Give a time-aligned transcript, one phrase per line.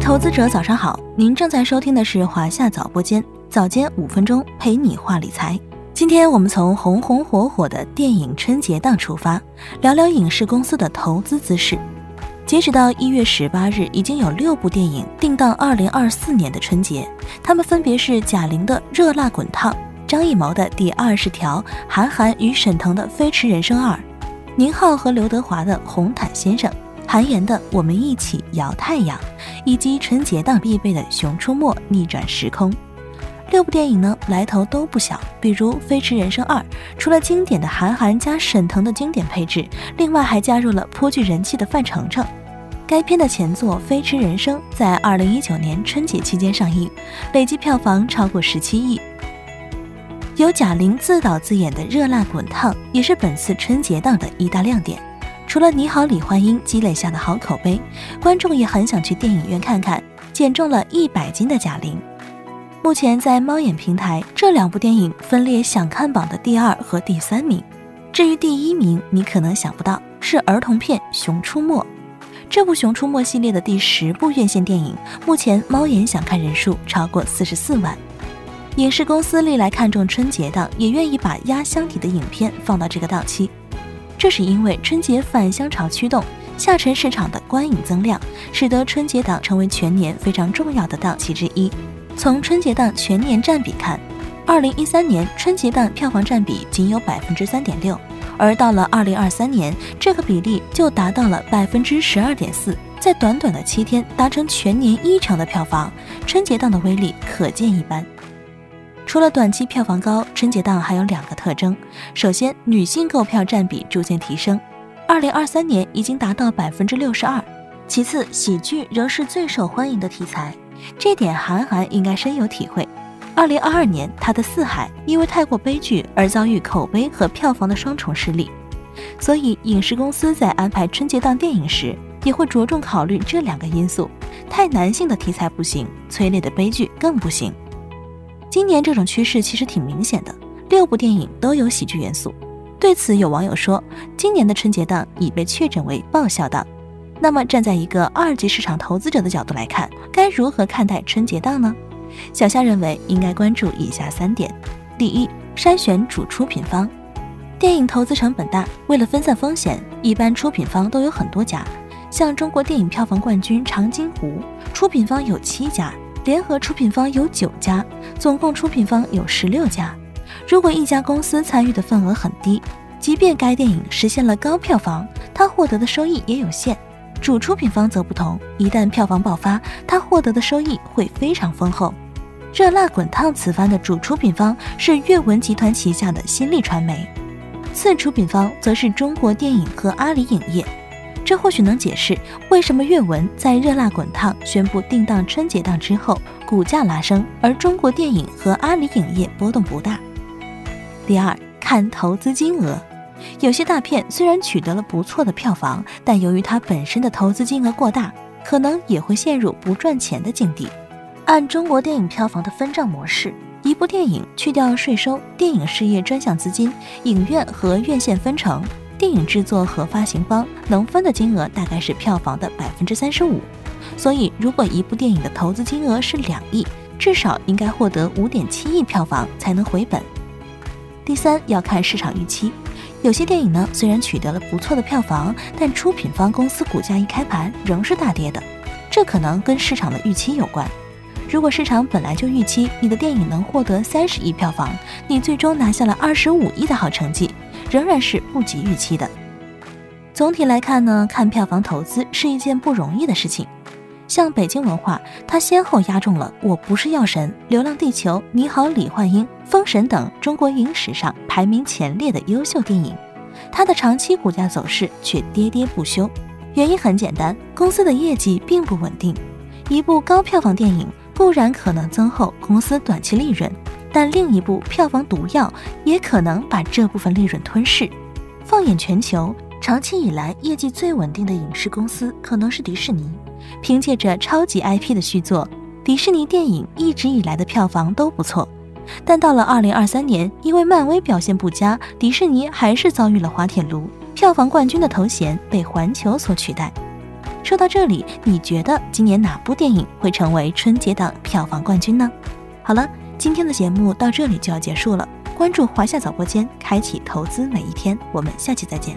[0.00, 5.58] 投资者早上好，您正在收听的是华夏早播间，早间五分钟陪你话理财。
[5.94, 9.40] 今天我们从红红火火的电影春节档出发，
[9.82, 11.78] 聊聊影视公司的投资姿势。
[12.44, 17.08] 截止到一月十八日，已经有六部电影定档二零二四年的春节，
[17.42, 19.72] 他们分别是贾玲的《热辣滚烫》、
[20.08, 23.94] 张艺谋的《第二十条》、韩寒与沈腾的《飞驰人生二》、
[24.56, 26.68] 宁浩和刘德华的《红毯先生》。
[27.12, 29.18] 韩延的《我们一起摇太阳》，
[29.64, 32.72] 以及春节档必备的《熊出没》逆转时空，
[33.50, 35.20] 六部电影呢来头都不小。
[35.40, 36.56] 比如《飞驰人生二》，
[36.96, 42.24] 除了经典的韩寒加沈腾的经典配置，另外还加入了颇具人气的范丞丞。
[42.86, 46.88] 该片的前作《飞驰人生》在二零一九年春节期间上映，
[47.32, 49.00] 累计票房超过十七亿。
[50.36, 55.02] 由贾玲自导自演的《热辣滚烫》也是本次春节档的一大亮点。
[55.50, 57.80] 除了你好，李焕英积累下的好口碑，
[58.22, 60.00] 观众也很想去电影院看看
[60.32, 62.00] 减重了一百斤的贾玲。
[62.84, 67.60] 目前在猫眼平台，这两部电影分列想看榜的第二和第三名。
[68.12, 71.82] 至于第一名，你可能想不到是儿童片《熊出没》。
[72.48, 77.98] 这部《熊出没》系列的第十部院线电影，目前猫眼想看人数超过四十四万。
[78.76, 83.50] 影视公司历来看重春节档，也愿意把压箱底的影片放到这个档期。
[84.20, 86.22] 这是因为春节返乡潮驱动
[86.58, 88.20] 下沉市场的观影增量，
[88.52, 91.72] 使得春节档成为全年非常重要的档期之一。
[92.18, 93.98] 从春节档全年占比看，
[94.46, 97.98] 二零一三年春节档票房占比仅有百分之三点六，
[98.36, 105.90] 而到了二零二三年，这个比例就达到了百分之十二点四，在短短的七天达成全年一成的票房，
[106.26, 108.04] 春节档的威力可见一斑。
[109.10, 111.76] 除了短期票房高，春节档还有两个特征。
[112.14, 114.60] 首先，女性购票占比逐渐提升，
[115.08, 117.42] 二零二三年已经达到百分之六十二。
[117.88, 120.54] 其次，喜剧仍是最受欢迎的题材，
[120.96, 122.88] 这点韩寒应该深有体会。
[123.34, 128.48] 二零二二年，他的《四海》因为太过悲剧而遭遇口碑和票房的双重失利，
[129.18, 134.08] 所以影视公司在安排春节档电影时，也会着重考虑这两个因素。
[134.48, 137.52] 太男性的题材不行，催泪的悲剧更不行。
[138.50, 140.34] 今年这种趋势其实挺明显的，
[140.68, 142.34] 六部电影都有喜剧元素。
[142.80, 143.82] 对此，有网友说，
[144.16, 146.66] 今年的春节档已被确诊为爆笑档。
[147.20, 151.72] 那么，站在一个二级市场投资者的角度来看，该如何看待春节档呢？
[152.32, 154.52] 小夏认为应该关注以下三点：
[154.98, 156.88] 第一，筛选主出品方。
[157.56, 161.64] 电影投资成本大，为了分散风险，一般出品方都有很多家。
[162.10, 164.26] 像中国电影票房冠军《长津湖》，
[164.72, 165.92] 出品方有七家。
[166.24, 167.84] 联合出品方有九家，
[168.18, 169.94] 总共出品方有十六家。
[170.46, 172.60] 如果一家公司参与的份额很低，
[172.98, 176.76] 即便该电影实现了高票房，它获得的收益也有限。
[177.20, 181.92] 主出品方则不同，一旦票房爆发，它获得的收益会非常丰厚。
[182.52, 187.06] 热辣滚烫此番的主出品方是阅文集团旗下的新力传媒，
[187.72, 190.64] 次出品方则是中国电影和阿里影业。
[191.30, 192.18] 这或许能解释
[192.48, 199.96] 为什么阅文在《热辣滚烫》宣布定档春节档之后，股价拉升，而中国电影和阿里影业波动不大。
[201.06, 202.76] 第二，看投资金额，
[203.38, 208.12] 有些大片虽然取得了不错的票房，但由于它本身的投资金额过大，
[208.44, 210.66] 可能也会陷入不赚钱的境地。
[211.26, 213.32] 按中国电影票房的分账模式，
[213.62, 216.72] 一部电影去掉税收、电影事业专项资金、
[217.04, 218.60] 影院和院线分成。
[219.00, 223.40] 电影制作和发行方能分的金额大概是票房的百分之三十五，
[223.96, 226.66] 所以如果一部电影的投资金额是两亿，
[226.98, 230.02] 至少应该获得五点七亿票房才能回本。
[231.02, 232.52] 第三要看市场预期，
[233.00, 238.42] 有些电影呢虽然取得了不错的票房，但出品方公司股价一开盘仍是大跌的，
[238.90, 240.68] 这可能跟市场的预期有关。
[241.30, 244.68] 如果市场本来就预期你的电影能获得三十亿票房，
[245.08, 247.30] 你最终拿下了二十五亿的好成绩。
[247.70, 249.08] 仍然是不及预期的。
[250.12, 253.46] 总体来看呢，看票房投资是一件不容易的事情。
[254.06, 262.92] 像北京文化，它先后押中了《我不是药神》《流浪地球》《你好，李焕英》《封神》等中国影史上排名前列的优秀电影，
[263.52, 266.10] 它的长期股价走势却跌跌不休。
[266.54, 269.14] 原因很简单，公司的业绩并不稳定。
[269.68, 270.84] 一部高票房电影
[271.16, 273.48] 固然可能增厚公司短期利润。
[273.92, 275.52] 但另一部票房毒药
[275.84, 277.88] 也可能把这部分利润吞噬。
[278.44, 283.10] 放眼全球，长期以来业绩最稳定的影视公司可能是迪士尼。
[283.62, 285.48] 凭借着超级 IP 的续作，
[285.84, 288.48] 迪士尼电影一直以来的票房都不错。
[289.04, 296.72] 但到了2023年，因为漫威表现不佳，迪士尼还是遭遇了滑铁卢，票房冠军的头衔被环球所取代。
[297.42, 302.10] 说到这里，你觉得今年哪部电影会成为春节档票房冠军呢？
[302.62, 302.88] 好了，
[303.20, 305.06] 今天的节目到这里就要结束了。
[305.36, 307.98] 关注华夏早播间，开启投资每一天。
[308.12, 308.96] 我们下期再见。